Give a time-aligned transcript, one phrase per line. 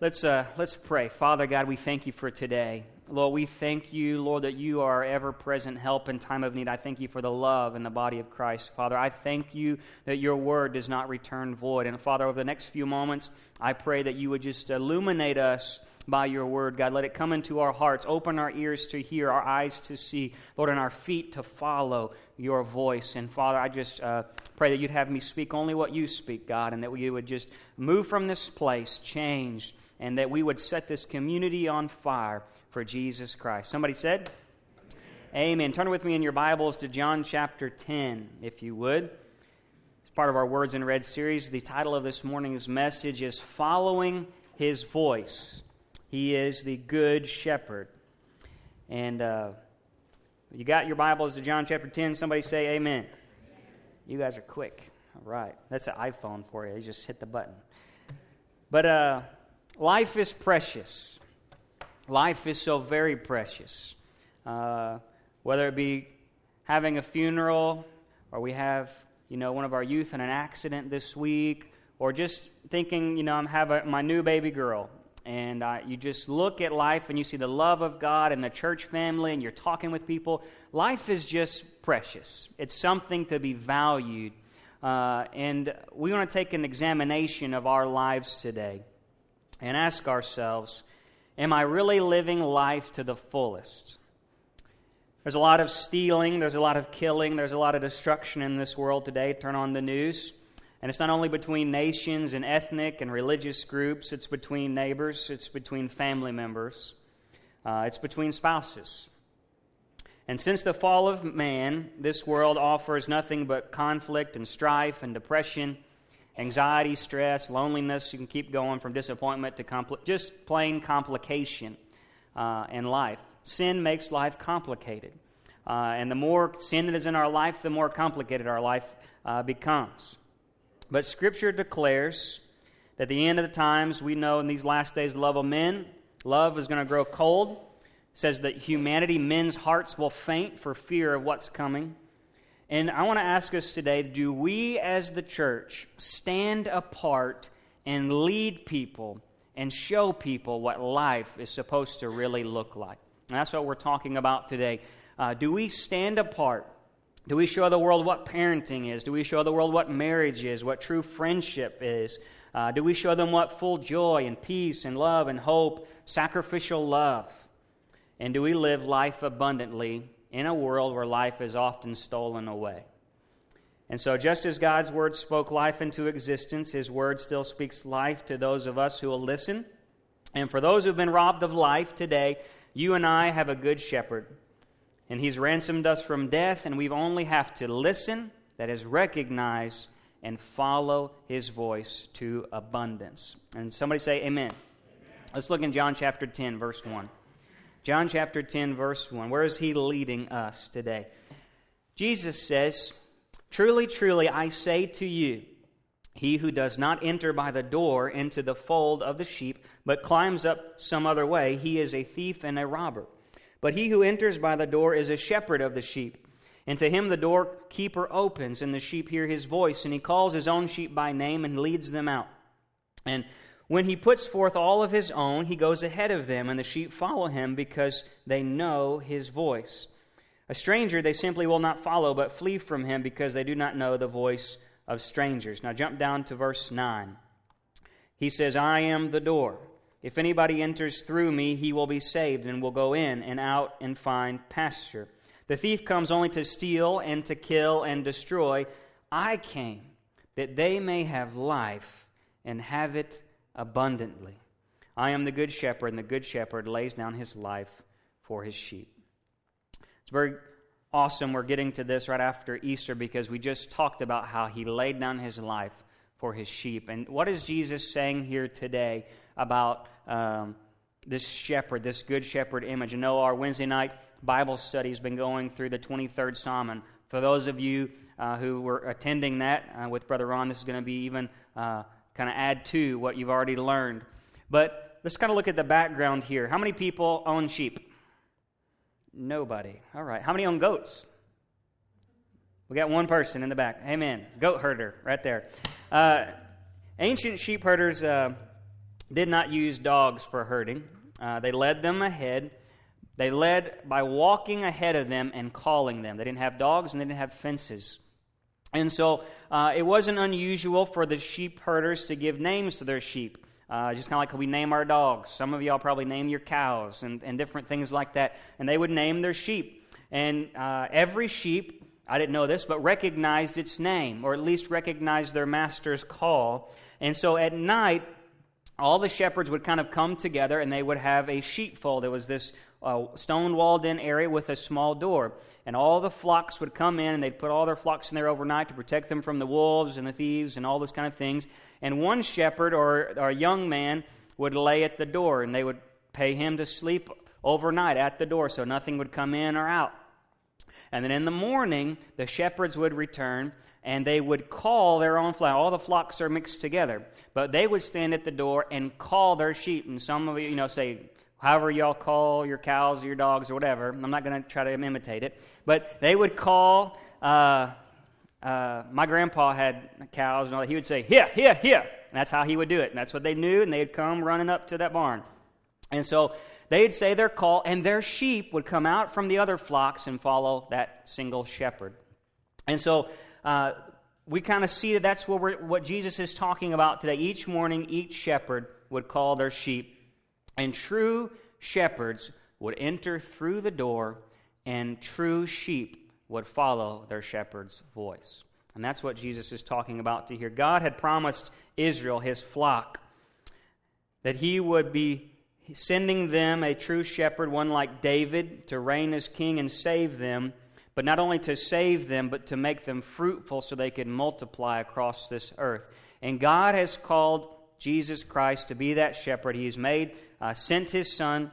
[0.00, 1.08] Let's, uh, let's pray.
[1.08, 2.84] Father God, we thank you for today.
[3.10, 6.68] Lord, we thank you, Lord, that you are ever present help in time of need.
[6.68, 8.74] I thank you for the love in the body of Christ.
[8.76, 11.86] Father, I thank you that your word does not return void.
[11.86, 15.80] And Father, over the next few moments, I pray that you would just illuminate us
[16.06, 16.92] by your word, God.
[16.92, 18.04] Let it come into our hearts.
[18.06, 22.12] Open our ears to hear, our eyes to see, Lord, and our feet to follow
[22.36, 23.16] your voice.
[23.16, 24.24] And Father, I just uh,
[24.56, 27.26] pray that you'd have me speak only what you speak, God, and that we would
[27.26, 27.48] just
[27.78, 32.84] move from this place changed and that we would set this community on fire for
[32.84, 33.70] Jesus Christ.
[33.70, 34.30] Somebody said,
[35.34, 35.72] Amen.
[35.72, 39.10] Turn with me in your Bibles to John chapter 10, if you would.
[40.00, 41.50] It's part of our Words in Red series.
[41.50, 45.62] The title of this morning's message is Following His Voice.
[46.08, 47.88] He is the Good Shepherd.
[48.88, 49.48] And uh,
[50.54, 52.14] you got your Bibles to John chapter 10.
[52.14, 53.06] Somebody say, Amen.
[54.06, 54.90] You guys are quick.
[55.14, 55.54] All right.
[55.68, 56.74] That's an iPhone for you.
[56.76, 57.54] You just hit the button.
[58.70, 59.20] But, uh,
[59.78, 61.20] Life is precious.
[62.08, 63.94] Life is so very precious.
[64.46, 64.98] Uh,
[65.42, 66.08] whether it be
[66.64, 67.84] having a funeral,
[68.32, 68.90] or we have,
[69.28, 73.22] you know, one of our youth in an accident this week, or just thinking, you
[73.22, 74.88] know, I'm having my new baby girl,
[75.26, 78.42] and uh, you just look at life and you see the love of God and
[78.42, 80.42] the church family, and you're talking with people.
[80.72, 82.48] Life is just precious.
[82.56, 84.32] It's something to be valued.
[84.82, 88.80] Uh, and we want to take an examination of our lives today
[89.60, 90.84] and ask ourselves
[91.38, 93.96] Am I really living life to the fullest?
[95.22, 98.42] There's a lot of stealing, there's a lot of killing, there's a lot of destruction
[98.42, 99.34] in this world today.
[99.34, 100.32] Turn on the news.
[100.82, 105.48] And it's not only between nations and ethnic and religious groups, it's between neighbors, it's
[105.48, 106.94] between family members,
[107.64, 109.08] uh, it's between spouses.
[110.26, 115.14] And since the fall of man, this world offers nothing but conflict and strife and
[115.14, 115.78] depression
[116.38, 118.12] anxiety, stress, loneliness.
[118.12, 121.76] You can keep going from disappointment to compl- just plain complication
[122.36, 123.18] uh, in life.
[123.42, 125.12] Sin makes life complicated.
[125.66, 128.90] Uh, and the more sin that is in our life, the more complicated our life
[129.26, 130.16] uh, becomes.
[130.90, 132.40] But Scripture declares
[132.96, 135.84] that the end of the times, we know in these last days, love of men,
[136.24, 137.58] love is going to grow cold.
[138.14, 141.94] Says that humanity, men's hearts will faint for fear of what's coming.
[142.70, 147.48] And I want to ask us today do we as the church stand apart
[147.86, 149.20] and lead people
[149.56, 152.98] and show people what life is supposed to really look like?
[153.30, 154.80] And that's what we're talking about today.
[155.18, 156.66] Uh, do we stand apart?
[157.26, 159.02] Do we show the world what parenting is?
[159.02, 162.18] Do we show the world what marriage is, what true friendship is?
[162.54, 166.86] Uh, do we show them what full joy and peace and love and hope, sacrificial
[166.86, 167.30] love?
[168.20, 172.84] And do we live life abundantly in a world where life is often stolen away.
[173.90, 178.24] And so, just as God's word spoke life into existence, his word still speaks life
[178.26, 179.64] to those of us who will listen.
[180.34, 182.36] And for those who've been robbed of life today,
[182.74, 184.26] you and I have a good shepherd.
[185.08, 189.88] And he's ransomed us from death, and we only have to listen, that is, recognize,
[190.22, 193.36] and follow his voice to abundance.
[193.56, 194.50] And somebody say, Amen.
[194.50, 194.50] Amen.
[195.32, 197.08] Let's look in John chapter 10, verse 1.
[197.88, 199.30] John chapter 10, verse 1.
[199.30, 201.06] Where is he leading us today?
[201.94, 202.92] Jesus says,
[203.50, 205.44] Truly, truly, I say to you,
[206.12, 210.02] he who does not enter by the door into the fold of the sheep, but
[210.02, 213.06] climbs up some other way, he is a thief and a robber.
[213.62, 216.26] But he who enters by the door is a shepherd of the sheep.
[216.66, 220.34] And to him the doorkeeper opens, and the sheep hear his voice, and he calls
[220.34, 222.28] his own sheep by name and leads them out.
[223.06, 223.24] And
[223.68, 226.64] when he puts forth all of his own, he goes ahead of them, and the
[226.64, 229.86] sheep follow him because they know his voice.
[230.48, 233.76] A stranger they simply will not follow, but flee from him because they do not
[233.76, 234.56] know the voice
[234.86, 235.62] of strangers.
[235.62, 237.16] Now jump down to verse 9.
[238.16, 239.58] He says, I am the door.
[240.02, 243.74] If anybody enters through me, he will be saved and will go in and out
[243.82, 245.08] and find pasture.
[245.46, 248.64] The thief comes only to steal and to kill and destroy.
[249.12, 249.82] I came
[250.36, 252.06] that they may have life
[252.44, 253.22] and have it
[253.58, 254.40] abundantly.
[254.96, 257.70] I am the good shepherd, and the good shepherd lays down his life
[258.22, 258.90] for his sheep.
[260.02, 260.34] It's very
[260.92, 264.64] awesome we're getting to this right after Easter because we just talked about how he
[264.64, 265.72] laid down his life
[266.16, 266.88] for his sheep.
[266.88, 269.06] And what is Jesus saying here today
[269.36, 270.56] about um,
[271.06, 272.94] this shepherd, this good shepherd image?
[272.94, 273.92] I know our Wednesday night
[274.22, 276.70] Bible study has been going through the 23rd Psalm.
[276.70, 280.58] And for those of you uh, who were attending that uh, with Brother Ron, this
[280.58, 281.84] is going to be even uh,
[282.18, 284.02] kind of add to what you've already learned.
[284.50, 286.48] But let's kind of look at the background here.
[286.48, 287.92] How many people own sheep?
[289.14, 289.80] Nobody.
[289.94, 290.20] All right.
[290.20, 291.06] How many own goats?
[292.68, 293.82] We got one person in the back.
[293.86, 294.26] Amen.
[294.40, 295.48] Goat herder, right there.
[295.92, 296.24] Uh,
[296.98, 298.34] ancient sheep herders uh,
[299.12, 300.82] did not use dogs for herding.
[301.20, 302.50] Uh, they led them ahead.
[303.16, 306.16] They led by walking ahead of them and calling them.
[306.16, 308.00] They didn't have dogs and they didn't have fences.
[308.72, 313.00] And so uh, it wasn't unusual for the sheep herders to give names to their
[313.00, 313.38] sheep.
[313.70, 315.30] Uh, just kind of like we name our dogs.
[315.30, 318.36] Some of y'all probably name your cows and, and different things like that.
[318.58, 319.86] And they would name their sheep.
[320.10, 324.70] And uh, every sheep, I didn't know this, but recognized its name, or at least
[324.70, 326.72] recognized their master's call.
[327.00, 328.02] And so at night,
[328.78, 332.04] all the shepherds would kind of come together and they would have a sheepfold.
[332.04, 332.52] It was this
[332.82, 335.32] uh, stone walled in area with a small door.
[335.66, 338.28] And all the flocks would come in and they'd put all their flocks in there
[338.28, 341.14] overnight to protect them from the wolves and the thieves and all those kind of
[341.14, 341.46] things.
[341.82, 344.04] And one shepherd or, or a young man
[344.36, 345.78] would lay at the door and they would
[346.12, 347.10] pay him to sleep
[347.44, 349.92] overnight at the door so nothing would come in or out.
[350.90, 353.52] And then in the morning, the shepherds would return
[353.84, 355.54] and they would call their own flock.
[355.54, 359.36] All the flocks are mixed together, but they would stand at the door and call
[359.36, 359.86] their sheep.
[359.86, 363.50] And some of you, you know, say, however y'all call your cows or your dogs
[363.50, 363.88] or whatever.
[363.88, 366.98] I'm not going to try to imitate it, but they would call.
[367.22, 367.70] Uh,
[368.42, 370.68] uh, my grandpa had cows and all that.
[370.68, 371.80] He would say, "Here, here, here."
[372.10, 372.90] And that's how he would do it.
[372.90, 373.62] And that's what they knew.
[373.62, 375.22] And they'd come running up to that barn.
[375.90, 376.32] And so
[376.68, 380.20] they'd say their call, and their sheep would come out from the other flocks and
[380.20, 381.94] follow that single shepherd.
[382.66, 383.08] And so
[383.44, 383.72] uh,
[384.26, 387.14] we kind of see that that's what, what Jesus is talking about today.
[387.16, 389.97] Each morning, each shepherd would call their sheep,
[390.58, 394.18] and true shepherds would enter through the door,
[394.66, 398.44] and true sheep would follow their shepherd's voice.
[398.74, 400.50] And that's what Jesus is talking about to here.
[400.50, 403.00] God had promised Israel, his flock,
[404.22, 405.30] that he would be
[405.72, 410.52] sending them a true shepherd, one like David, to reign as king and save them
[410.98, 414.80] but not only to save them, but to make them fruitful so they could multiply
[414.80, 415.86] across this earth.
[416.20, 419.56] And God has called Jesus Christ to be that shepherd.
[419.56, 421.50] He has made, uh, sent his Son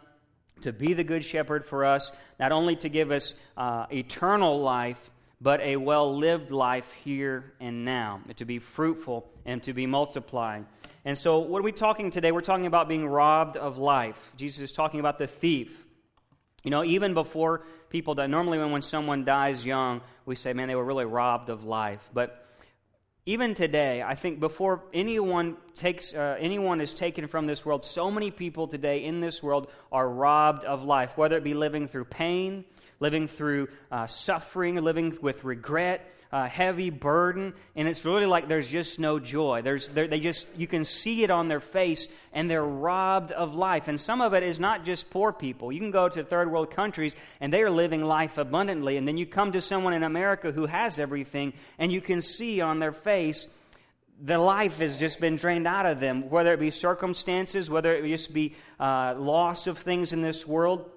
[0.62, 5.12] to be the good shepherd for us, not only to give us uh, eternal life,
[5.42, 10.66] but a well lived life here and now, to be fruitful and to be multiplying.
[11.04, 12.31] And so, what are we talking today?
[12.31, 14.31] We're talking about being robbed of life.
[14.38, 15.86] Jesus is talking about the thief
[16.66, 20.68] you know, even before people die, normally when, when someone dies young, we say, man,
[20.68, 22.10] they were really robbed of life.
[22.12, 22.44] But
[23.27, 28.12] even today, I think before anyone takes uh, anyone is taken from this world, so
[28.12, 32.06] many people today in this world are robbed of life, whether it be living through
[32.06, 32.66] pain,
[33.00, 38.69] living through uh, suffering, living with regret, uh, heavy burden, and it's really like there's
[38.69, 39.62] just no joy.
[39.62, 43.88] There's, they just you can see it on their face, and they're robbed of life.
[43.88, 45.71] And some of it is not just poor people.
[45.71, 49.18] You can go to third world countries, and they are living life abundantly, and then
[49.18, 52.94] you come to someone in America who has everything, and you can see on their
[52.94, 53.48] face
[54.21, 58.07] the life has just been drained out of them, whether it be circumstances, whether it
[58.07, 60.89] just be uh, loss of things in this world.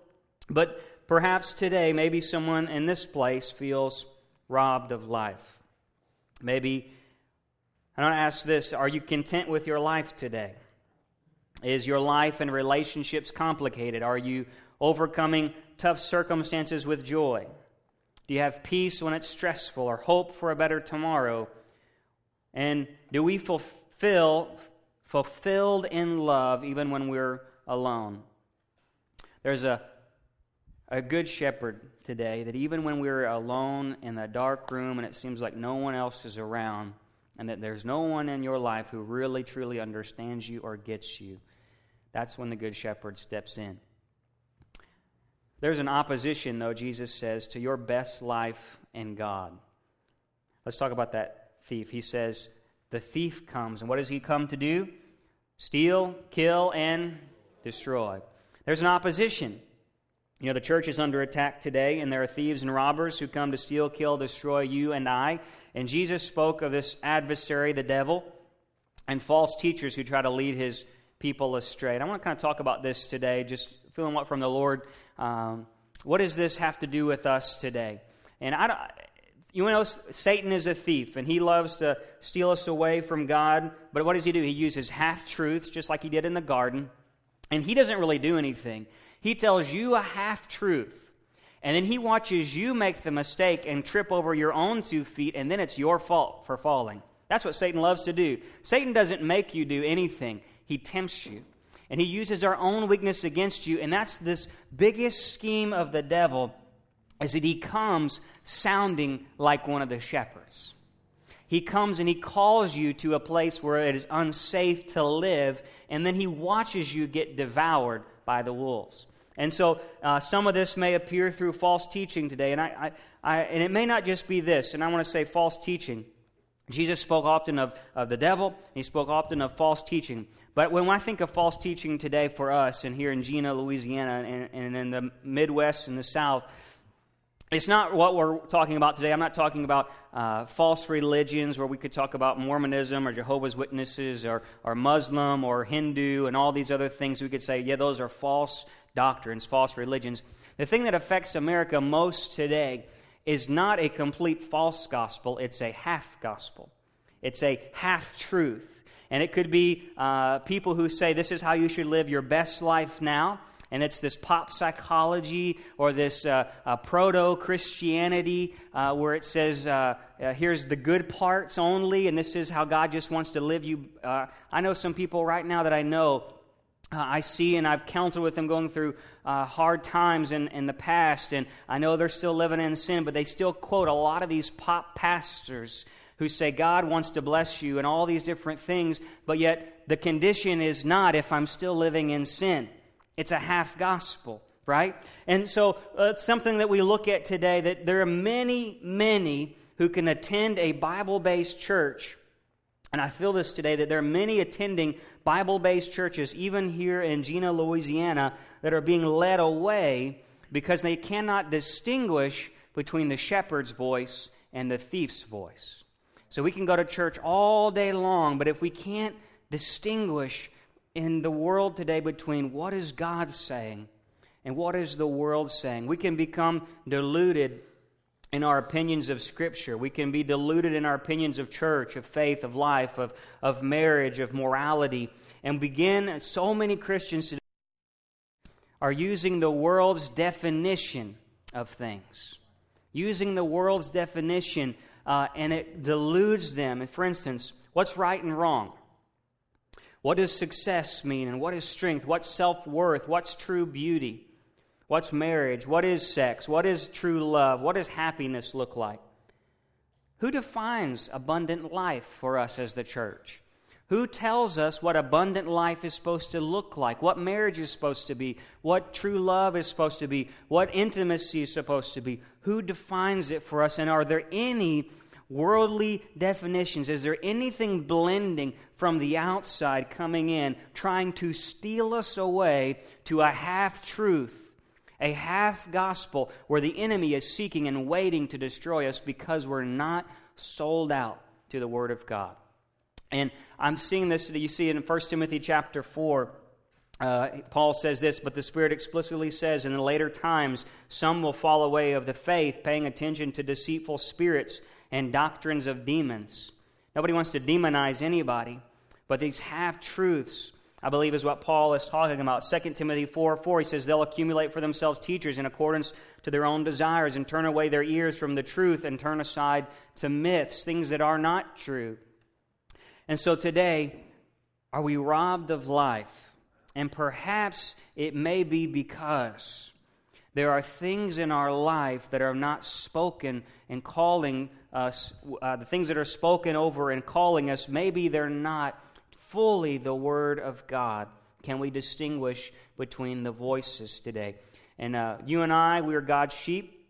[0.49, 4.05] But Perhaps today, maybe someone in this place feels
[4.47, 5.59] robbed of life.
[6.43, 6.93] Maybe,
[7.97, 10.53] I to ask this Are you content with your life today?
[11.63, 14.03] Is your life and relationships complicated?
[14.03, 14.45] Are you
[14.81, 17.47] overcoming tough circumstances with joy?
[18.27, 21.49] Do you have peace when it's stressful or hope for a better tomorrow?
[22.53, 24.59] And do we fulfill
[25.07, 28.23] fulfilled in love even when we're alone?
[29.43, 29.81] There's a
[30.89, 35.15] a good shepherd today that even when we're alone in a dark room and it
[35.15, 36.95] seems like no one else is around,
[37.39, 41.21] and that there's no one in your life who really truly understands you or gets
[41.21, 41.39] you,
[42.13, 43.79] that's when the good shepherd steps in.
[45.61, 49.53] There's an opposition, though, Jesus says, to your best life in God.
[50.65, 51.91] Let's talk about that thief.
[51.91, 52.49] He says,
[52.91, 54.89] The thief comes, and what does he come to do?
[55.57, 57.19] Steal, kill, and
[57.63, 58.21] destroy.
[58.65, 59.61] There's an opposition.
[60.41, 63.27] You know, the church is under attack today, and there are thieves and robbers who
[63.27, 65.41] come to steal, kill, destroy you and I.
[65.75, 68.25] And Jesus spoke of this adversary, the devil,
[69.09, 70.85] and false teachers who try to lead his
[71.19, 71.95] people astray.
[71.95, 74.49] And I want to kind of talk about this today, just feeling what from the
[74.49, 74.83] Lord.
[75.19, 75.67] Um,
[76.05, 78.01] what does this have to do with us today?
[78.41, 78.79] And I don't,
[79.53, 83.73] you know, Satan is a thief, and he loves to steal us away from God.
[83.93, 84.41] But what does he do?
[84.41, 86.91] He uses half truths, just like he did in the garden,
[87.51, 88.87] and he doesn't really do anything.
[89.21, 91.11] He tells you a half truth,
[91.63, 95.35] and then he watches you make the mistake and trip over your own two feet,
[95.35, 97.03] and then it's your fault for falling.
[97.29, 98.39] That's what Satan loves to do.
[98.63, 101.45] Satan doesn't make you do anything, he tempts you.
[101.91, 106.03] And he uses our own weakness against you, and that's this biggest scheme of the
[106.03, 106.55] devil
[107.21, 110.75] is that he comes sounding like one of the shepherds.
[111.49, 115.63] He comes and he calls you to a place where it is unsafe to live,
[115.89, 119.07] and then he watches you get devoured by the wolves.
[119.39, 122.93] And so uh, some of this may appear through false teaching today, and, I,
[123.25, 125.57] I, I, and it may not just be this, and I want to say false
[125.57, 126.05] teaching.
[126.69, 130.27] Jesus spoke often of, of the devil, he spoke often of false teaching.
[130.55, 134.25] But when I think of false teaching today for us, and here in Jena, Louisiana,
[134.29, 136.45] and, and in the Midwest and the South,
[137.51, 139.11] it's not what we're talking about today.
[139.11, 143.57] I'm not talking about uh, false religions where we could talk about Mormonism or Jehovah's
[143.57, 147.23] Witnesses or, or Muslim or Hindu and all these other things.
[147.23, 150.23] We could say, yeah, those are false doctrines, false religions.
[150.59, 152.85] The thing that affects America most today
[153.25, 156.71] is not a complete false gospel, it's a half gospel.
[157.23, 158.85] It's a half truth.
[159.11, 162.23] And it could be uh, people who say this is how you should live your
[162.23, 163.41] best life now
[163.71, 169.67] and it's this pop psychology or this uh, uh, proto Christianity uh, where it says,
[169.67, 173.41] uh, uh, here's the good parts only, and this is how God just wants to
[173.41, 173.89] live you.
[174.03, 176.35] Uh, I know some people right now that I know.
[176.91, 181.35] I see and I've counseled with them going through hard times in, in the past,
[181.35, 184.31] and I know they're still living in sin, but they still quote a lot of
[184.31, 185.85] these pop pastors
[186.17, 189.99] who say God wants to bless you and all these different things, but yet the
[189.99, 192.71] condition is not if I'm still living in sin.
[193.19, 194.95] It's a half gospel, right?
[195.27, 199.89] And so uh, something that we look at today that there are many, many who
[199.89, 202.17] can attend a Bible based church.
[202.93, 204.95] And I feel this today that there are many attending
[205.25, 210.23] Bible based churches, even here in Jena, Louisiana, that are being led away
[210.53, 215.83] because they cannot distinguish between the shepherd's voice and the thief's voice.
[216.29, 219.17] So we can go to church all day long, but if we can't
[219.51, 220.53] distinguish
[220.99, 223.89] in the world today between what is God saying
[224.45, 225.87] and what is the world saying.
[225.87, 227.61] We can become deluded
[228.33, 229.79] in our opinions of Scripture.
[229.79, 233.63] We can be deluded in our opinions of church, of faith, of life, of, of
[233.63, 235.09] marriage, of morality,
[235.45, 237.39] and begin, so many Christians today
[238.83, 241.15] are using the world's definition
[241.55, 242.41] of things.
[242.93, 244.75] Using the world's definition,
[245.07, 246.85] uh, and it deludes them.
[246.89, 248.73] For instance, what's right and wrong?
[250.03, 251.29] What does success mean?
[251.29, 252.07] And what is strength?
[252.07, 253.09] What's self worth?
[253.09, 254.27] What's true beauty?
[254.87, 255.67] What's marriage?
[255.67, 256.49] What is sex?
[256.49, 257.61] What is true love?
[257.61, 259.01] What does happiness look like?
[260.19, 263.41] Who defines abundant life for us as the church?
[263.89, 267.01] Who tells us what abundant life is supposed to look like?
[267.01, 268.37] What marriage is supposed to be?
[268.61, 270.29] What true love is supposed to be?
[270.49, 272.21] What intimacy is supposed to be?
[272.43, 273.79] Who defines it for us?
[273.79, 274.91] And are there any
[275.31, 276.89] worldly definitions?
[276.89, 283.21] Is there anything blending from the outside coming in, trying to steal us away to
[283.21, 284.51] a half truth,
[285.01, 289.65] a half gospel, where the enemy is seeking and waiting to destroy us because we're
[289.65, 290.07] not
[290.37, 292.35] sold out to the Word of God?
[293.11, 296.31] And I'm seeing this, you see it in 1 Timothy chapter 4.
[297.01, 301.33] Uh, Paul says this, but the Spirit explicitly says, in the later times, some will
[301.33, 306.53] fall away of the faith, paying attention to deceitful spirits and doctrines of demons.
[306.95, 308.61] Nobody wants to demonize anybody,
[309.07, 310.53] but these half truths,
[310.83, 312.43] I believe, is what Paul is talking about.
[312.49, 315.93] 2 Timothy 4 4, he says, They'll accumulate for themselves teachers in accordance
[316.23, 319.67] to their own desires and turn away their ears from the truth and turn aside
[319.97, 321.99] to myths, things that are not true.
[323.07, 324.05] And so today,
[324.73, 326.33] are we robbed of life?
[326.75, 329.73] And perhaps it may be because
[330.39, 335.65] there are things in our life that are not spoken and calling us, uh, the
[335.65, 338.81] things that are spoken over and calling us, maybe they're not
[339.11, 341.09] fully the Word of God.
[341.43, 344.37] Can we distinguish between the voices today?
[344.79, 346.87] And uh, you and I, we are God's sheep.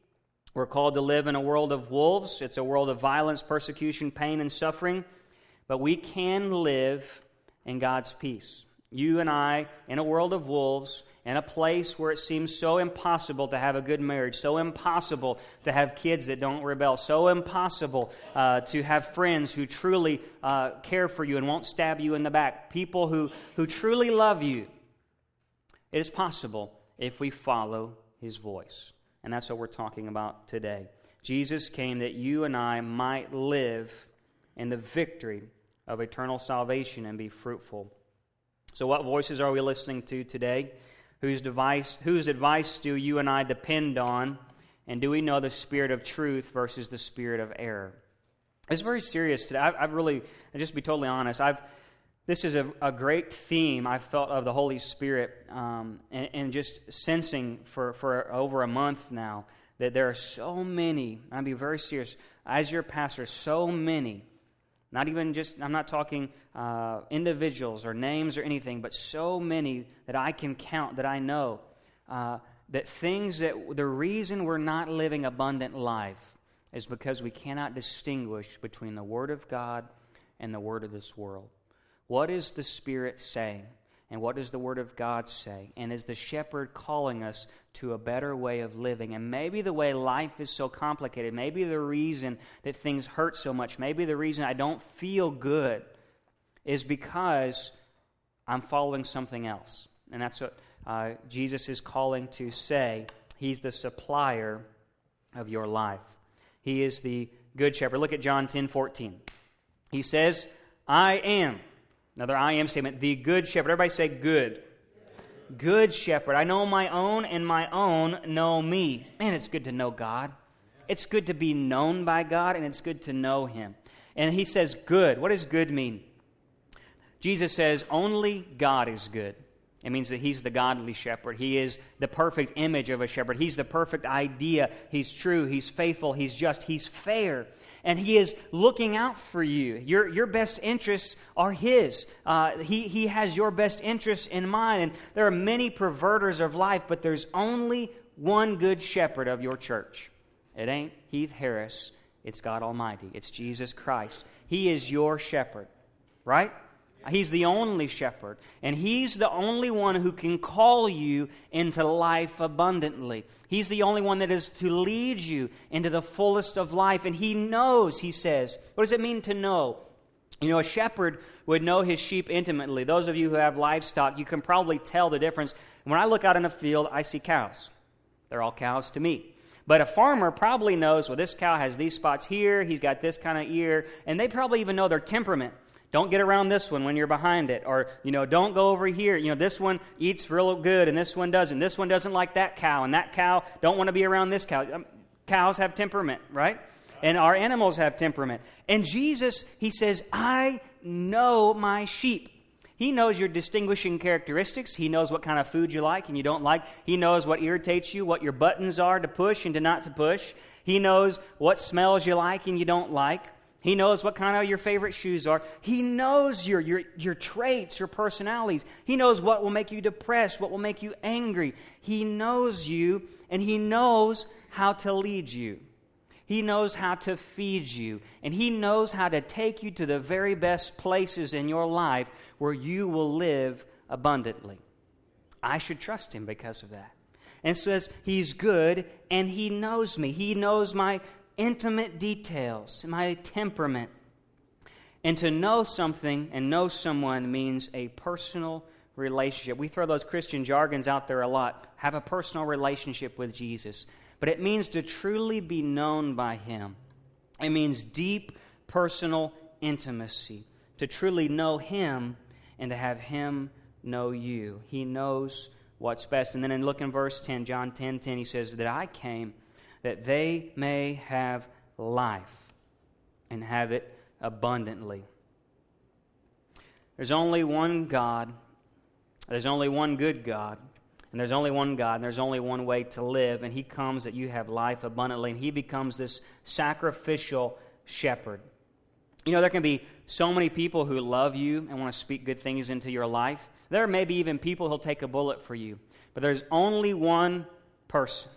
[0.52, 2.42] We're called to live in a world of wolves.
[2.42, 5.06] It's a world of violence, persecution, pain, and suffering.
[5.68, 7.22] But we can live
[7.64, 8.66] in God's peace.
[8.90, 12.78] You and I, in a world of wolves, in a place where it seems so
[12.78, 17.28] impossible to have a good marriage, so impossible to have kids that don't rebel, so
[17.28, 22.14] impossible uh, to have friends who truly uh, care for you and won't stab you
[22.14, 24.66] in the back, people who, who truly love you.
[25.92, 28.92] It is possible if we follow his voice.
[29.22, 30.86] And that's what we're talking about today.
[31.22, 33.92] Jesus came that you and I might live
[34.56, 35.42] in the victory
[35.86, 37.92] of eternal salvation and be fruitful.
[38.78, 40.70] So, what voices are we listening to today?
[41.20, 44.38] Whose, device, whose advice do you and I depend on?
[44.86, 47.92] And do we know the spirit of truth versus the spirit of error?
[48.70, 49.58] It's very serious today.
[49.58, 50.22] I've, I've really,
[50.54, 51.60] and just be totally honest, I've,
[52.26, 56.52] this is a, a great theme I felt of the Holy Spirit um, and, and,
[56.52, 59.46] just sensing for, for over a month now
[59.78, 62.16] that there are so many, I'll be very serious,
[62.46, 64.22] as your pastor, so many
[64.90, 69.86] Not even just, I'm not talking uh, individuals or names or anything, but so many
[70.06, 71.60] that I can count that I know.
[72.08, 72.38] Uh,
[72.70, 76.36] that things that the reason we're not living abundant life
[76.72, 79.88] is because we cannot distinguish between the Word of God
[80.38, 81.48] and the Word of this world.
[82.06, 83.66] What is the Spirit saying?
[84.10, 85.72] And what does the Word of God say?
[85.76, 87.46] And is the shepherd calling us
[87.80, 89.14] to a better way of living?
[89.14, 93.52] And maybe the way life is so complicated, maybe the reason that things hurt so
[93.52, 95.82] much, maybe the reason I don't feel good
[96.64, 97.72] is because
[98.46, 99.88] I'm following something else.
[100.12, 103.06] And that's what uh, Jesus is calling to say.
[103.36, 104.64] He's the supplier
[105.34, 106.00] of your life,
[106.62, 107.98] He is the good shepherd.
[107.98, 109.20] Look at John 10 14.
[109.90, 110.46] He says,
[110.86, 111.60] I am
[112.18, 112.98] Another I am statement.
[112.98, 113.70] The good shepherd.
[113.70, 114.60] Everybody say good.
[115.56, 116.34] Good shepherd.
[116.34, 119.06] I know my own, and my own know me.
[119.18, 120.32] Man, it's good to know God.
[120.88, 123.74] It's good to be known by God, and it's good to know Him.
[124.16, 125.18] And He says good.
[125.18, 126.02] What does good mean?
[127.20, 129.34] Jesus says only God is good.
[129.82, 131.36] It means that he's the godly shepherd.
[131.36, 133.36] He is the perfect image of a shepherd.
[133.36, 134.70] He's the perfect idea.
[134.90, 135.46] He's true.
[135.46, 136.12] He's faithful.
[136.12, 136.64] He's just.
[136.64, 137.46] He's fair
[137.84, 139.76] and He is looking out for you.
[139.76, 142.06] Your, your best interests are His.
[142.26, 144.82] Uh, he, he has your best interests in mind.
[144.82, 149.56] And there are many perverters of life, but there's only one good shepherd of your
[149.56, 150.10] church.
[150.56, 151.92] It ain't Heath Harris,
[152.24, 154.24] it's God Almighty, it's Jesus Christ.
[154.48, 155.68] He is your shepherd,
[156.24, 156.52] right?
[157.08, 162.40] He's the only shepherd, and He's the only one who can call you into life
[162.40, 163.24] abundantly.
[163.46, 167.14] He's the only one that is to lead you into the fullest of life, and
[167.14, 168.58] He knows, He says.
[168.74, 169.78] What does it mean to know?
[170.40, 172.84] You know, a shepherd would know his sheep intimately.
[172.84, 175.54] Those of you who have livestock, you can probably tell the difference.
[175.84, 177.70] When I look out in a field, I see cows.
[178.28, 179.34] They're all cows to me.
[179.66, 183.18] But a farmer probably knows, well, this cow has these spots here, he's got this
[183.18, 185.52] kind of ear, and they probably even know their temperament.
[185.90, 187.62] Don't get around this one when you're behind it.
[187.64, 189.16] Or, you know, don't go over here.
[189.16, 191.58] You know, this one eats real good and this one doesn't.
[191.58, 194.44] This one doesn't like that cow and that cow don't want to be around this
[194.44, 194.66] cow.
[194.70, 194.84] Um,
[195.26, 196.60] cows have temperament, right?
[197.02, 198.42] And our animals have temperament.
[198.68, 202.30] And Jesus, he says, I know my sheep.
[202.76, 204.74] He knows your distinguishing characteristics.
[204.74, 206.64] He knows what kind of food you like and you don't like.
[206.84, 209.90] He knows what irritates you, what your buttons are to push and to not to
[209.90, 210.34] push.
[210.64, 213.22] He knows what smells you like and you don't like.
[213.60, 215.42] He knows what kind of your favorite shoes are.
[215.60, 218.64] He knows your, your, your traits, your personalities.
[218.84, 221.54] He knows what will make you depressed, what will make you angry.
[221.80, 225.58] He knows you, and He knows how to lead you.
[226.24, 229.98] He knows how to feed you, and He knows how to take you to the
[229.98, 234.58] very best places in your life where you will live abundantly.
[235.42, 236.92] I should trust Him because of that.
[237.42, 240.12] And says, He's good, and He knows me.
[240.12, 241.00] He knows my
[241.38, 243.90] intimate details, my temperament.
[245.02, 248.64] And to know something and know someone means a personal
[248.96, 249.56] relationship.
[249.56, 251.72] We throw those Christian jargons out there a lot.
[251.76, 253.86] Have a personal relationship with Jesus.
[254.20, 256.76] But it means to truly be known by Him.
[257.40, 258.32] It means deep
[258.66, 260.44] personal intimacy.
[260.78, 262.16] To truly know Him
[262.58, 263.50] and to have Him
[263.84, 264.60] know you.
[264.66, 265.48] He knows
[265.78, 266.34] what's best.
[266.34, 269.34] And then in look in verse 10, John 10 10, he says, That I came
[269.82, 272.52] that they may have life
[273.30, 275.02] and have it abundantly.
[276.96, 278.32] There's only one God,
[279.28, 280.58] there's only one good God,
[281.12, 284.04] and there's only one God, and there's only one way to live, and He comes
[284.04, 288.40] that you have life abundantly, and He becomes this sacrificial shepherd.
[289.24, 292.24] You know, there can be so many people who love you and want to speak
[292.24, 293.48] good things into your life.
[293.70, 295.78] There may be even people who'll take a bullet for you,
[296.14, 297.46] but there's only one
[297.86, 298.30] person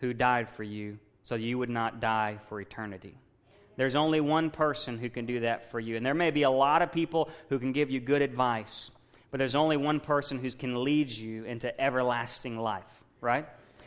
[0.00, 3.14] who died for you so you would not die for eternity.
[3.76, 5.96] There's only one person who can do that for you.
[5.96, 8.90] And there may be a lot of people who can give you good advice,
[9.30, 13.46] but there's only one person who can lead you into everlasting life, right?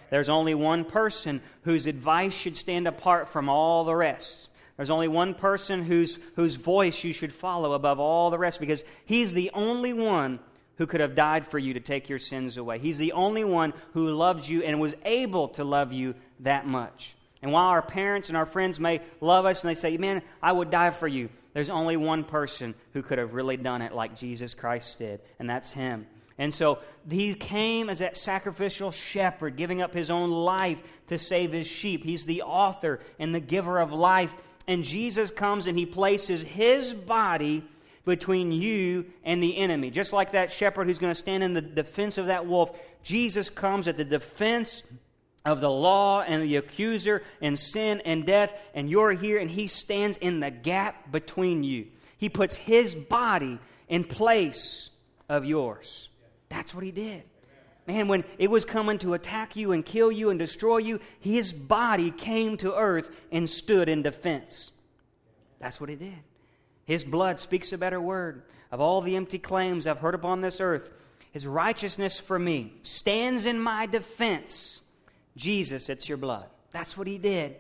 [0.10, 4.50] There's only one person whose advice should stand apart from all the rest.
[4.78, 8.84] There's only one person whose, whose voice you should follow above all the rest because
[9.06, 10.40] he's the only one
[10.82, 12.80] who could have died for you to take your sins away.
[12.80, 17.16] He's the only one who loved you and was able to love you that much.
[17.44, 20.52] And while our parents and our friends may love us and they say, Man, I
[20.52, 24.18] would die for you, there's only one person who could have really done it like
[24.18, 26.08] Jesus Christ did, and that's Him.
[26.40, 31.52] And so he came as that sacrificial shepherd, giving up his own life to save
[31.52, 32.04] his sheep.
[32.04, 34.34] He's the author and the giver of life.
[34.68, 37.64] And Jesus comes and he places his body
[38.06, 39.92] between you and the enemy.
[39.92, 43.50] Just like that shepherd who's going to stand in the defense of that wolf, Jesus
[43.50, 44.84] comes at the defense
[45.46, 49.68] of the law and the accuser and sin and death, and you're here, and he
[49.68, 51.88] stands in the gap between you.
[52.18, 54.92] He puts his body in place
[55.28, 56.10] of yours.
[56.50, 57.24] That's what he did.
[57.88, 61.52] Man, when it was coming to attack you and kill you and destroy you, his
[61.52, 64.72] body came to earth and stood in defense.
[65.60, 66.20] That's what he did.
[66.92, 68.44] His blood speaks a better word.
[68.70, 70.92] Of all the empty claims I've heard upon this earth,
[71.32, 74.82] his righteousness for me stands in my defense.
[75.38, 76.48] Jesus, it's your blood.
[76.74, 77.56] That's what he did.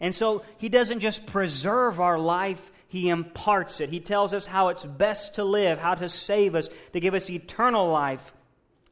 [0.00, 3.88] And so he doesn't just preserve our life, he imparts it.
[3.88, 7.30] He tells us how it's best to live, how to save us, to give us
[7.30, 8.33] eternal life,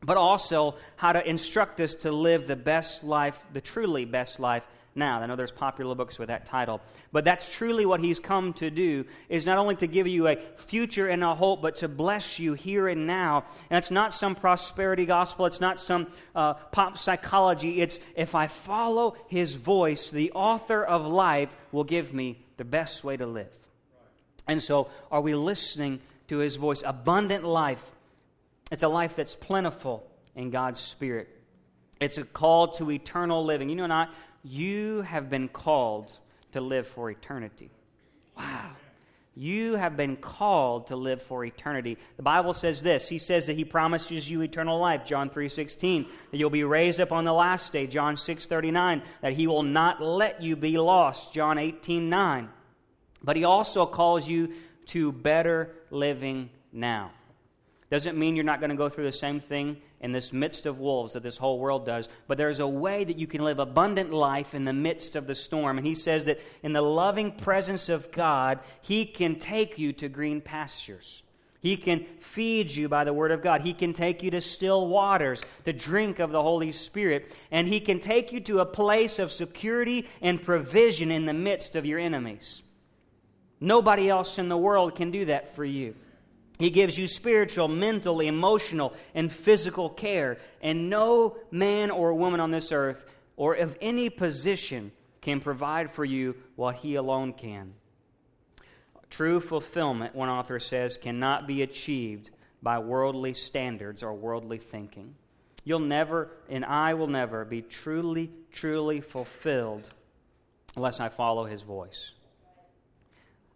[0.02, 4.64] but also how to instruct us to live the best life, the truly best life
[4.94, 5.20] now.
[5.20, 6.80] I know there's popular books with that title,
[7.12, 10.36] but that's truly what he's come to do is not only to give you a
[10.56, 13.44] future and a hope, but to bless you here and now.
[13.70, 15.46] And it's not some prosperity gospel.
[15.46, 17.80] It's not some uh, pop psychology.
[17.80, 23.04] It's if I follow his voice, the author of life will give me the best
[23.04, 23.52] way to live.
[24.46, 26.82] And so, are we listening to his voice?
[26.84, 27.92] Abundant life.
[28.72, 30.02] It's a life that's plentiful
[30.34, 31.28] in God's Spirit.
[32.00, 33.68] It's a call to eternal living.
[33.68, 36.12] You know not you have been called
[36.52, 37.70] to live for eternity.
[38.36, 38.70] Wow.
[39.34, 41.96] You have been called to live for eternity.
[42.16, 43.08] The Bible says this.
[43.08, 47.12] He says that he promises you eternal life, John 3:16, that you'll be raised up
[47.12, 51.58] on the last day, John 6:39, that he will not let you be lost, John
[51.58, 52.48] 18:9.
[53.22, 54.54] But he also calls you
[54.86, 57.12] to better living now.
[57.92, 60.78] Doesn't mean you're not going to go through the same thing in this midst of
[60.78, 64.14] wolves that this whole world does, but there's a way that you can live abundant
[64.14, 65.76] life in the midst of the storm.
[65.76, 70.08] And he says that in the loving presence of God, he can take you to
[70.08, 71.22] green pastures.
[71.60, 73.60] He can feed you by the Word of God.
[73.60, 77.36] He can take you to still waters to drink of the Holy Spirit.
[77.50, 81.76] And He can take you to a place of security and provision in the midst
[81.76, 82.62] of your enemies.
[83.60, 85.94] Nobody else in the world can do that for you.
[86.62, 90.38] He gives you spiritual, mental, emotional, and physical care.
[90.60, 93.04] And no man or woman on this earth
[93.36, 97.74] or of any position can provide for you what He alone can.
[99.10, 102.30] True fulfillment, one author says, cannot be achieved
[102.62, 105.16] by worldly standards or worldly thinking.
[105.64, 109.88] You'll never, and I will never, be truly, truly fulfilled
[110.76, 112.12] unless I follow His voice.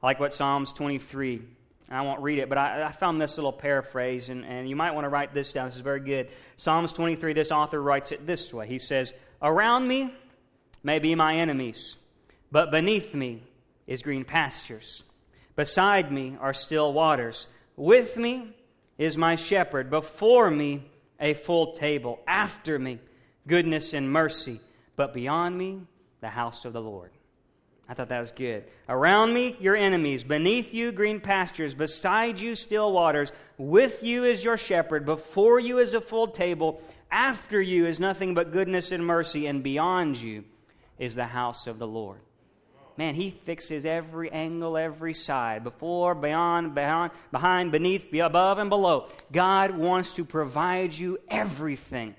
[0.03, 1.43] I like what Psalms 23
[1.91, 4.93] I won't read it, but I, I, found this little paraphrase, and, and you might
[4.93, 5.67] want to write this down.
[5.67, 6.29] This is very good.
[6.57, 10.13] Psalms 23, this author writes it this way He says, Around me
[10.83, 11.97] may be my enemies,
[12.51, 13.43] but beneath me
[13.87, 15.05] is green pastures.
[15.55, 17.47] Beside me are still waters.
[17.77, 18.55] With me
[18.99, 19.89] is my shepherd.
[19.89, 22.21] Before me, a full table.
[22.27, 22.99] After me,
[23.47, 24.61] goodness and mercy.
[24.97, 25.83] But beyond me,
[26.21, 27.11] the house of the Lord.
[27.89, 28.65] I thought that was good.
[28.89, 30.25] Around me, your enemies.
[30.25, 31.75] Beneath you, green pastures.
[31.75, 33.31] Beside you, still waters.
[33.59, 35.07] With you is your shepherd.
[35.07, 36.83] Before you is a full table.
[37.11, 39.47] After you is nothing but goodness and mercy.
[39.47, 40.45] And beyond you
[40.99, 42.19] is the house of the Lord.
[42.97, 45.63] Man, he fixes every angle, every side.
[45.63, 49.09] Before, beyond, behind, behind, beneath, above, and below.
[49.31, 52.17] God wants to provide you everything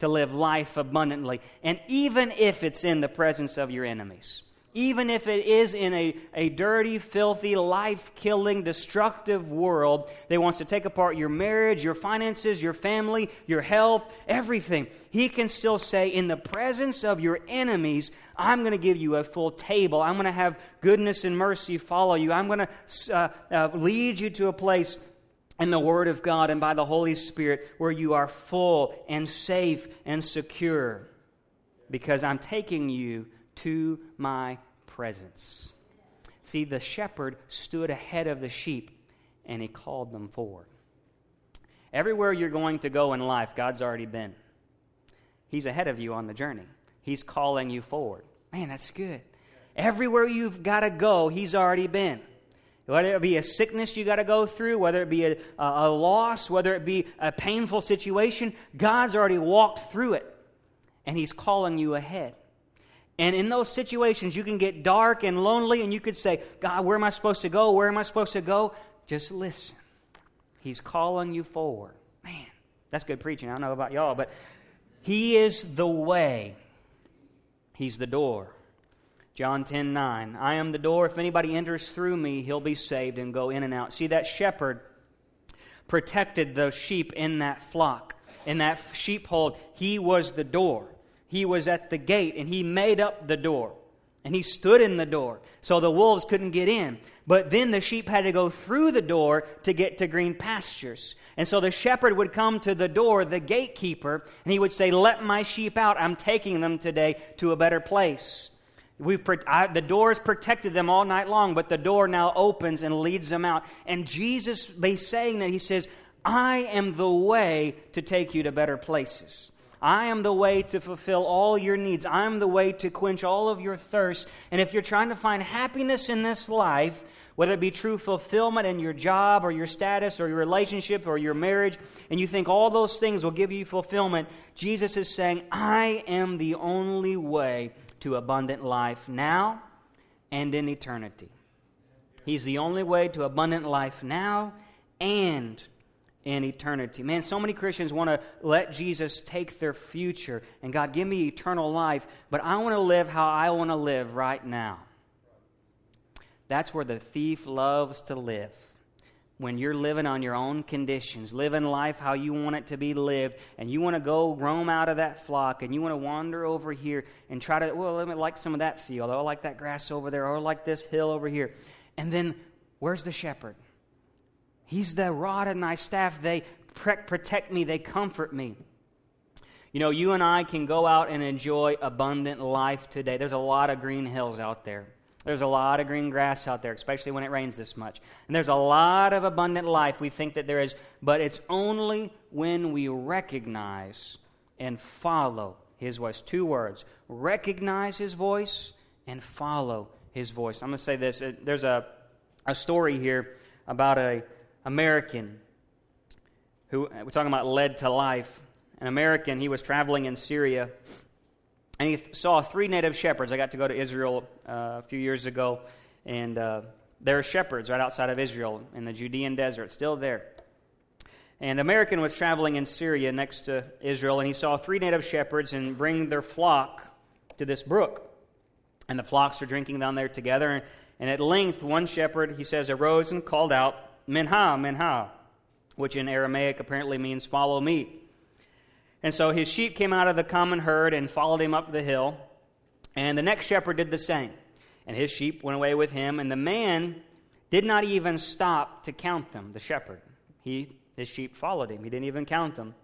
[0.00, 1.40] to live life abundantly.
[1.62, 4.42] And even if it's in the presence of your enemies
[4.78, 10.58] even if it is in a, a dirty, filthy, life killing, destructive world that wants
[10.58, 15.78] to take apart your marriage, your finances, your family, your health, everything, He can still
[15.80, 20.00] say, In the presence of your enemies, I'm going to give you a full table.
[20.00, 22.30] I'm going to have goodness and mercy follow you.
[22.30, 22.68] I'm going to
[23.12, 24.96] uh, uh, lead you to a place
[25.58, 29.28] in the Word of God and by the Holy Spirit where you are full and
[29.28, 31.08] safe and secure
[31.90, 34.58] because I'm taking you to my
[34.98, 35.74] presence.
[36.42, 38.90] See, the shepherd stood ahead of the sheep
[39.46, 40.66] and he called them forward.
[41.92, 44.34] Everywhere you're going to go in life, God's already been.
[45.46, 46.66] He's ahead of you on the journey,
[47.02, 48.24] He's calling you forward.
[48.52, 49.20] Man, that's good.
[49.76, 52.18] Everywhere you've got to go, He's already been.
[52.86, 55.88] Whether it be a sickness you got to go through, whether it be a, a
[55.88, 60.36] loss, whether it be a painful situation, God's already walked through it.
[61.06, 62.34] And He's calling you ahead.
[63.18, 66.84] And in those situations, you can get dark and lonely, and you could say, God,
[66.84, 67.72] where am I supposed to go?
[67.72, 68.74] Where am I supposed to go?
[69.06, 69.76] Just listen.
[70.60, 71.94] He's calling you forward.
[72.22, 72.46] Man,
[72.90, 73.48] that's good preaching.
[73.48, 74.30] I don't know about y'all, but
[75.02, 76.54] He is the way,
[77.74, 78.48] He's the door.
[79.34, 80.36] John 10 9.
[80.36, 81.06] I am the door.
[81.06, 83.92] If anybody enters through me, he'll be saved and go in and out.
[83.92, 84.80] See, that shepherd
[85.86, 89.56] protected those sheep in that flock, in that sheepfold.
[89.74, 90.88] He was the door.
[91.28, 93.74] He was at the gate and he made up the door
[94.24, 96.98] and he stood in the door so the wolves couldn't get in.
[97.26, 101.14] But then the sheep had to go through the door to get to green pastures.
[101.36, 104.90] And so the shepherd would come to the door, the gatekeeper, and he would say,
[104.90, 106.00] Let my sheep out.
[106.00, 108.48] I'm taking them today to a better place.
[108.98, 113.00] We've, I, the doors protected them all night long, but the door now opens and
[113.00, 113.64] leads them out.
[113.86, 115.86] And Jesus, by saying that, he says,
[116.24, 119.52] I am the way to take you to better places.
[119.80, 122.04] I am the way to fulfill all your needs.
[122.04, 124.26] I am the way to quench all of your thirst.
[124.50, 127.02] And if you're trying to find happiness in this life,
[127.36, 131.16] whether it be true fulfillment in your job or your status or your relationship or
[131.16, 131.78] your marriage,
[132.10, 136.38] and you think all those things will give you fulfillment, Jesus is saying, I am
[136.38, 139.62] the only way to abundant life now
[140.32, 141.28] and in eternity.
[142.24, 144.52] He's the only way to abundant life now
[145.00, 145.62] and
[146.28, 147.02] in eternity.
[147.02, 151.26] Man, so many Christians want to let Jesus take their future and God, give me
[151.26, 154.78] eternal life, but I want to live how I want to live right now.
[156.48, 158.50] That's where the thief loves to live.
[159.38, 162.92] When you're living on your own conditions, living life how you want it to be
[162.92, 165.96] lived, and you want to go roam out of that flock, and you want to
[165.96, 169.18] wander over here and try to, well, let me like some of that field, I
[169.20, 171.54] like that grass over there, or like this hill over here.
[171.96, 172.34] And then,
[172.80, 173.54] where's the shepherd?
[174.68, 176.20] He's the rod and thy staff.
[176.20, 178.54] They protect me, they comfort me.
[179.72, 183.16] You know, you and I can go out and enjoy abundant life today.
[183.16, 184.86] There's a lot of green hills out there.
[185.24, 188.02] There's a lot of green grass out there, especially when it rains this much.
[188.26, 192.12] And there's a lot of abundant life we think that there is, but it's only
[192.30, 194.18] when we recognize
[194.58, 196.20] and follow His voice.
[196.20, 198.74] Two words recognize His voice
[199.06, 200.62] and follow His voice.
[200.62, 201.22] I'm going to say this.
[201.22, 201.86] Uh, there's a,
[202.46, 204.22] a story here about a
[204.68, 205.40] American
[206.68, 208.38] who, we're talking about led to life.
[208.82, 210.68] An American, he was traveling in Syria
[211.78, 213.32] and he saw three native shepherds.
[213.32, 215.60] I got to go to Israel uh, a few years ago,
[216.04, 216.62] and uh,
[217.00, 220.26] there are shepherds right outside of Israel in the Judean desert, still there.
[221.40, 225.54] And American was traveling in Syria next to Israel, and he saw three native shepherds
[225.54, 226.84] and bring their flock
[227.38, 228.04] to this brook.
[228.88, 230.64] And the flocks are drinking down there together.
[231.00, 235.10] And at length, one shepherd, he says, arose and called out, Minha, Minha,
[235.76, 237.94] which in Aramaic apparently means follow me.
[239.02, 241.82] And so his sheep came out of the common herd and followed him up the
[241.82, 242.16] hill.
[242.96, 244.30] And the next shepherd did the same.
[244.86, 246.18] And his sheep went away with him.
[246.18, 246.96] And the man
[247.50, 250.00] did not even stop to count them, the shepherd.
[250.42, 251.84] He, his sheep followed him.
[251.84, 252.74] He didn't even count them.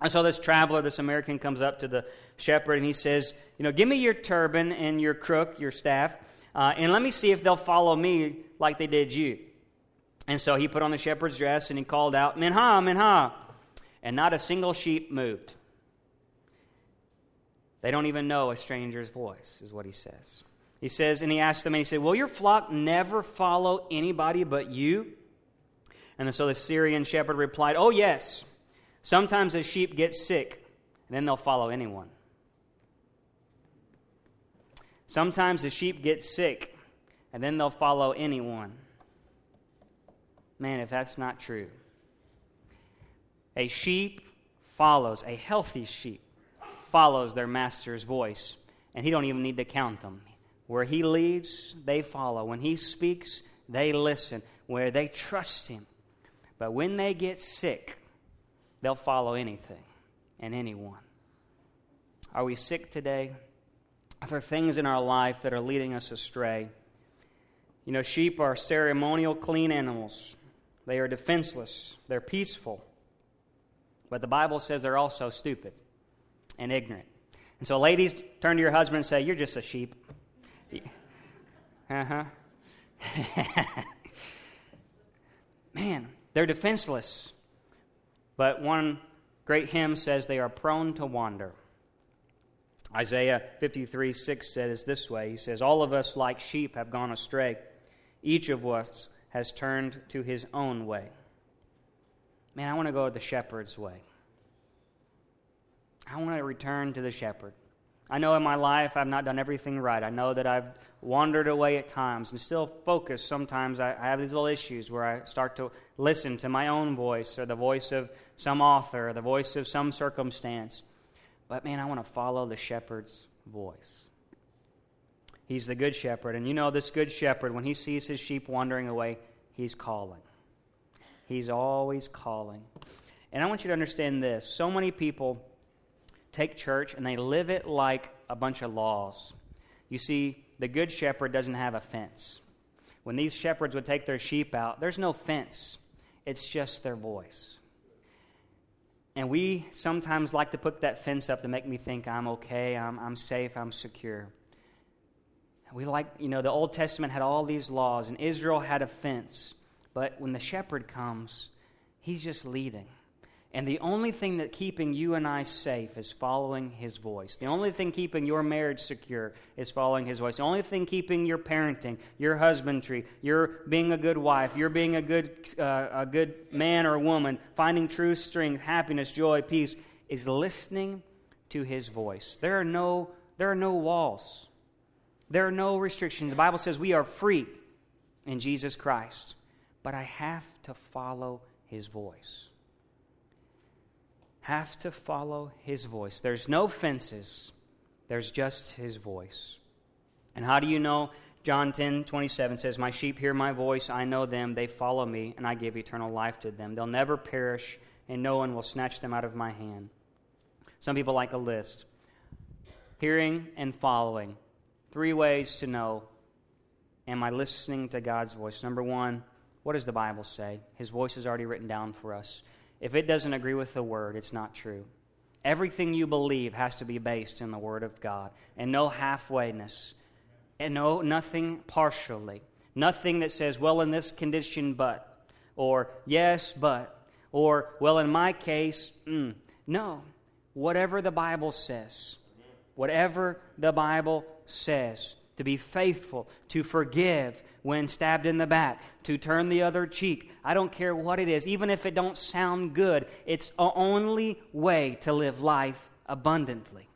[0.00, 2.04] And so this traveler, this American, comes up to the
[2.36, 6.16] shepherd and he says, You know, give me your turban and your crook, your staff,
[6.54, 9.38] uh, and let me see if they'll follow me like they did you.
[10.26, 13.32] And so he put on the shepherd's dress and he called out, Minha, Minha
[14.04, 15.54] and not a single sheep moved.
[17.80, 20.44] They don't even know a stranger's voice, is what he says.
[20.80, 24.44] He says, and he asked them, and he said, Will your flock never follow anybody
[24.44, 25.12] but you?
[26.18, 28.44] And so the Syrian shepherd replied, Oh, yes.
[29.02, 30.64] Sometimes the sheep get sick,
[31.08, 32.08] and then they'll follow anyone.
[35.06, 36.76] Sometimes the sheep get sick,
[37.32, 38.72] and then they'll follow anyone.
[40.58, 41.68] Man, if that's not true.
[43.56, 44.20] A sheep
[44.76, 46.20] follows, a healthy sheep
[46.86, 48.56] follows their master's voice,
[48.94, 50.22] and he don't even need to count them.
[50.66, 52.44] Where he leads, they follow.
[52.44, 54.42] When he speaks, they listen.
[54.66, 55.86] Where they trust him.
[56.58, 57.98] But when they get sick,
[58.80, 59.82] they'll follow anything
[60.40, 60.98] and anyone.
[62.34, 63.32] Are we sick today?
[64.22, 66.70] Are there things in our life that are leading us astray?
[67.84, 70.36] You know, sheep are ceremonial, clean animals.
[70.86, 72.84] They are defenseless, they're peaceful,
[74.10, 75.72] but the Bible says they're also stupid
[76.58, 77.06] and ignorant.
[77.58, 79.94] And so, ladies, turn to your husband and say, You're just a sheep.
[81.88, 82.24] Uh huh.
[85.74, 87.32] Man, they're defenseless.
[88.36, 88.98] But one
[89.44, 91.52] great hymn says they are prone to wander.
[92.94, 97.12] Isaiah 53 6 says this way He says, All of us, like sheep, have gone
[97.12, 97.56] astray.
[98.22, 101.08] Each of us has turned to his own way.
[102.54, 104.00] Man, I want to go the shepherd's way.
[106.06, 107.52] I want to return to the shepherd.
[108.08, 110.02] I know in my life I've not done everything right.
[110.02, 110.66] I know that I've
[111.00, 113.26] wandered away at times and still focused.
[113.26, 117.38] Sometimes I, have these little issues where I start to listen to my own voice
[117.38, 120.82] or the voice of some author or the voice of some circumstance.
[121.48, 124.04] But man, I want to follow the shepherd's voice.
[125.46, 126.36] He's the good shepherd.
[126.36, 129.18] And you know, this good shepherd, when he sees his sheep wandering away,
[129.52, 130.20] he's calling.
[131.26, 132.62] He's always calling.
[133.32, 134.46] And I want you to understand this.
[134.46, 135.44] So many people
[136.32, 139.32] take church and they live it like a bunch of laws.
[139.88, 142.40] You see, the good shepherd doesn't have a fence.
[143.04, 145.78] When these shepherds would take their sheep out, there's no fence,
[146.24, 147.58] it's just their voice.
[149.14, 152.76] And we sometimes like to put that fence up to make me think I'm okay,
[152.76, 154.28] I'm, I'm safe, I'm secure.
[155.74, 158.86] We like, you know, the Old Testament had all these laws, and Israel had a
[158.86, 159.54] fence.
[159.92, 161.48] But when the shepherd comes,
[162.00, 162.86] he's just leading.
[163.52, 167.36] And the only thing that keeping you and I safe is following his voice.
[167.36, 170.36] The only thing keeping your marriage secure is following his voice.
[170.36, 174.94] The only thing keeping your parenting, your husbandry, your being a good wife, your being
[174.94, 179.74] a good, uh, a good man or woman, finding true strength, happiness, joy, peace,
[180.08, 181.02] is listening
[181.48, 182.38] to his voice.
[182.40, 184.48] There are no, there are no walls.
[185.34, 186.30] There are no restrictions.
[186.30, 187.46] The Bible says we are free
[188.24, 189.34] in Jesus Christ.
[189.82, 192.48] But I have to follow his voice
[194.44, 196.20] have to follow his voice.
[196.20, 197.52] There's no fences,
[198.08, 199.56] there's just his voice.
[200.36, 201.10] And how do you know?
[201.42, 205.34] John 10 27 says, My sheep hear my voice, I know them, they follow me,
[205.38, 206.74] and I give eternal life to them.
[206.74, 209.88] They'll never perish, and no one will snatch them out of my hand.
[210.78, 211.86] Some people like a list.
[212.98, 214.36] Hearing and following.
[214.94, 216.04] Three ways to know
[217.08, 218.62] Am I listening to God's voice?
[218.62, 219.24] Number one,
[219.64, 220.60] what does the Bible say?
[220.76, 222.42] His voice is already written down for us.
[222.80, 224.84] If it doesn't agree with the Word, it's not true.
[225.44, 229.94] Everything you believe has to be based in the Word of God, and no halfwayness,
[230.60, 232.40] and no nothing partially,
[232.76, 235.26] nothing that says, "Well, in this condition, but,"
[235.56, 236.96] or "Yes, but,"
[237.32, 239.34] or "Well, in my case, mm.
[239.66, 240.04] no."
[240.54, 242.16] Whatever the Bible says,
[242.76, 249.16] whatever the Bible says, to be faithful, to forgive when stabbed in the back, to
[249.16, 250.30] turn the other cheek.
[250.44, 253.06] I don't care what it is, even if it don't sound good.
[253.26, 256.88] It's the only way to live life abundantly.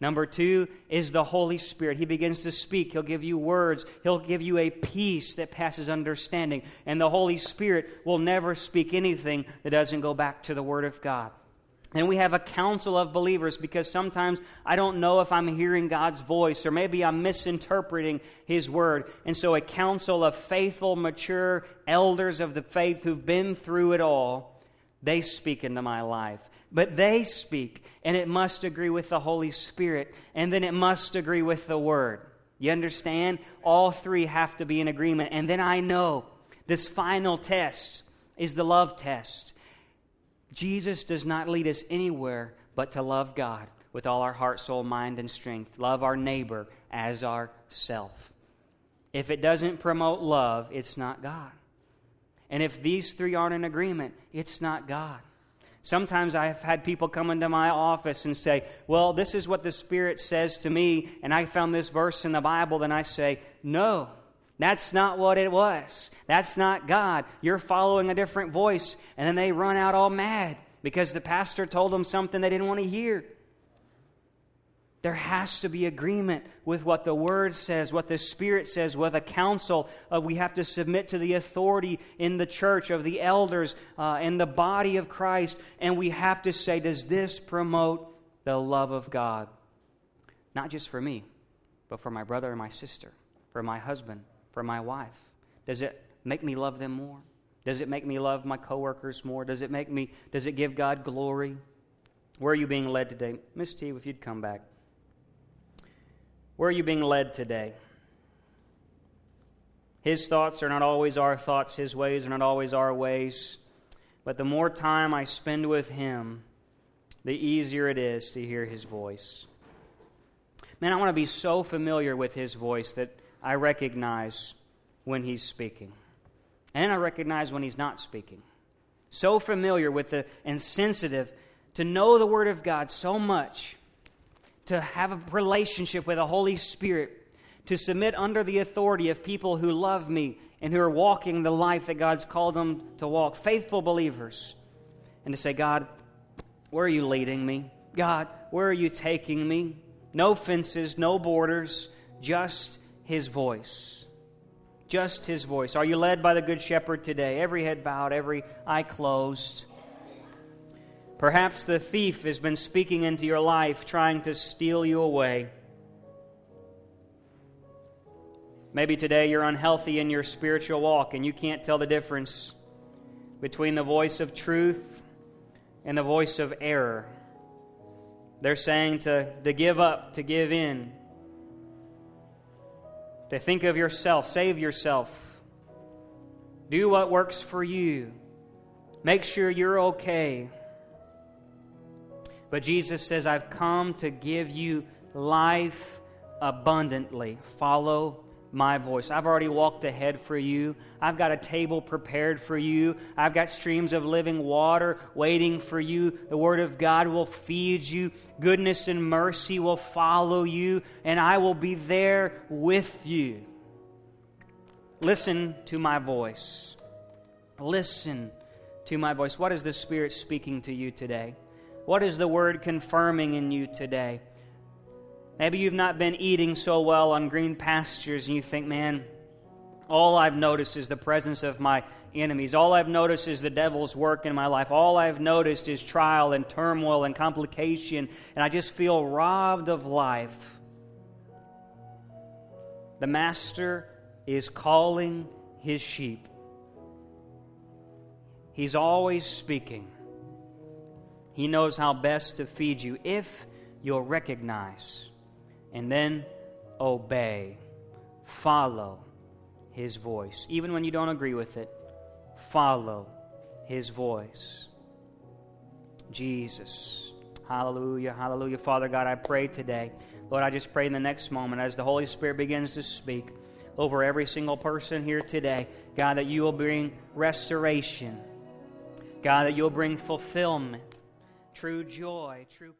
[0.00, 1.98] Number two is the Holy Spirit.
[1.98, 2.92] He begins to speak.
[2.92, 3.84] He'll give you words.
[4.04, 6.62] He'll give you a peace that passes understanding.
[6.86, 10.84] And the Holy Spirit will never speak anything that doesn't go back to the Word
[10.84, 11.32] of God.
[11.94, 15.88] And we have a council of believers because sometimes I don't know if I'm hearing
[15.88, 19.10] God's voice or maybe I'm misinterpreting His word.
[19.24, 24.02] And so, a council of faithful, mature elders of the faith who've been through it
[24.02, 24.60] all,
[25.02, 26.40] they speak into my life.
[26.70, 31.16] But they speak, and it must agree with the Holy Spirit, and then it must
[31.16, 32.20] agree with the word.
[32.58, 33.38] You understand?
[33.62, 35.30] All three have to be in agreement.
[35.32, 36.26] And then I know
[36.66, 38.02] this final test
[38.36, 39.54] is the love test.
[40.58, 44.82] Jesus does not lead us anywhere but to love God with all our heart, soul,
[44.82, 45.78] mind, and strength.
[45.78, 48.32] Love our neighbor as ourself.
[49.12, 51.52] If it doesn't promote love, it's not God.
[52.50, 55.20] And if these three aren't in agreement, it's not God.
[55.82, 59.70] Sometimes I've had people come into my office and say, Well, this is what the
[59.70, 62.80] Spirit says to me, and I found this verse in the Bible.
[62.80, 64.08] Then I say, No,
[64.58, 66.10] that's not what it was.
[66.26, 67.24] That's not God.
[67.40, 68.96] You're following a different voice.
[69.16, 72.66] And then they run out all mad because the pastor told them something they didn't
[72.66, 73.24] want to hear.
[75.02, 79.14] There has to be agreement with what the Word says, what the Spirit says, with
[79.14, 79.88] a council.
[80.12, 84.14] Uh, we have to submit to the authority in the church of the elders uh,
[84.14, 85.56] and the body of Christ.
[85.78, 89.48] And we have to say, does this promote the love of God?
[90.56, 91.22] Not just for me,
[91.88, 93.12] but for my brother and my sister,
[93.52, 94.22] for my husband,
[94.58, 95.14] for my wife?
[95.68, 97.18] Does it make me love them more?
[97.64, 99.44] Does it make me love my coworkers more?
[99.44, 101.56] Does it make me does it give God glory?
[102.40, 103.38] Where are you being led today?
[103.54, 104.62] Miss T, if you'd come back.
[106.56, 107.74] Where are you being led today?
[110.00, 113.58] His thoughts are not always our thoughts, his ways are not always our ways.
[114.24, 116.42] But the more time I spend with him,
[117.24, 119.46] the easier it is to hear his voice.
[120.80, 124.54] Man, I want to be so familiar with his voice that I recognize
[125.04, 125.92] when he's speaking.
[126.74, 128.42] And I recognize when he's not speaking.
[129.10, 131.32] So familiar with the and sensitive
[131.74, 133.76] to know the Word of God so much,
[134.66, 137.26] to have a relationship with the Holy Spirit,
[137.66, 141.50] to submit under the authority of people who love me and who are walking the
[141.50, 144.56] life that God's called them to walk, faithful believers,
[145.24, 145.86] and to say, God,
[146.70, 147.70] where are you leading me?
[147.94, 149.76] God, where are you taking me?
[150.12, 151.88] No fences, no borders,
[152.20, 152.78] just
[153.08, 154.04] his voice.
[154.86, 155.76] Just his voice.
[155.76, 157.40] Are you led by the Good Shepherd today?
[157.40, 159.64] Every head bowed, every eye closed.
[161.16, 165.48] Perhaps the thief has been speaking into your life, trying to steal you away.
[168.74, 172.54] Maybe today you're unhealthy in your spiritual walk and you can't tell the difference
[173.40, 175.02] between the voice of truth
[175.86, 177.08] and the voice of error.
[178.42, 180.92] They're saying to, to give up, to give in,
[183.30, 185.10] to think of yourself, save yourself,
[186.70, 188.12] do what works for you,
[189.02, 190.48] make sure you're okay.
[192.50, 196.00] But Jesus says, I've come to give you life
[196.40, 197.38] abundantly.
[197.58, 199.10] Follow my voice.
[199.10, 200.74] I've already walked ahead for you.
[201.00, 202.96] I've got a table prepared for you.
[203.16, 206.18] I've got streams of living water waiting for you.
[206.30, 208.10] The Word of God will feed you.
[208.40, 213.44] Goodness and mercy will follow you, and I will be there with you.
[215.00, 216.76] Listen to my voice.
[217.60, 218.30] Listen
[218.86, 219.38] to my voice.
[219.38, 221.36] What is the Spirit speaking to you today?
[221.84, 224.20] What is the Word confirming in you today?
[225.38, 229.04] Maybe you've not been eating so well on green pastures and you think, man,
[229.88, 231.84] all I've noticed is the presence of my
[232.14, 232.54] enemies.
[232.54, 234.70] All I've noticed is the devil's work in my life.
[234.70, 239.86] All I've noticed is trial and turmoil and complication, and I just feel robbed of
[239.86, 240.58] life.
[242.98, 243.88] The Master
[244.26, 245.28] is calling
[245.60, 246.26] his sheep.
[248.52, 249.88] He's always speaking.
[251.32, 253.46] He knows how best to feed you if
[253.82, 255.10] you'll recognize
[255.72, 256.24] and then
[256.80, 257.58] obey.
[258.24, 259.04] Follow
[259.72, 260.46] his voice.
[260.50, 261.70] Even when you don't agree with it,
[262.50, 263.06] follow
[263.66, 264.68] his voice.
[266.10, 267.12] Jesus.
[267.48, 268.58] Hallelujah, hallelujah.
[268.58, 269.92] Father God, I pray today.
[270.30, 273.28] Lord, I just pray in the next moment as the Holy Spirit begins to speak
[273.78, 278.20] over every single person here today, God, that you will bring restoration.
[279.22, 281.00] God, that you'll bring fulfillment,
[281.54, 282.74] true joy, true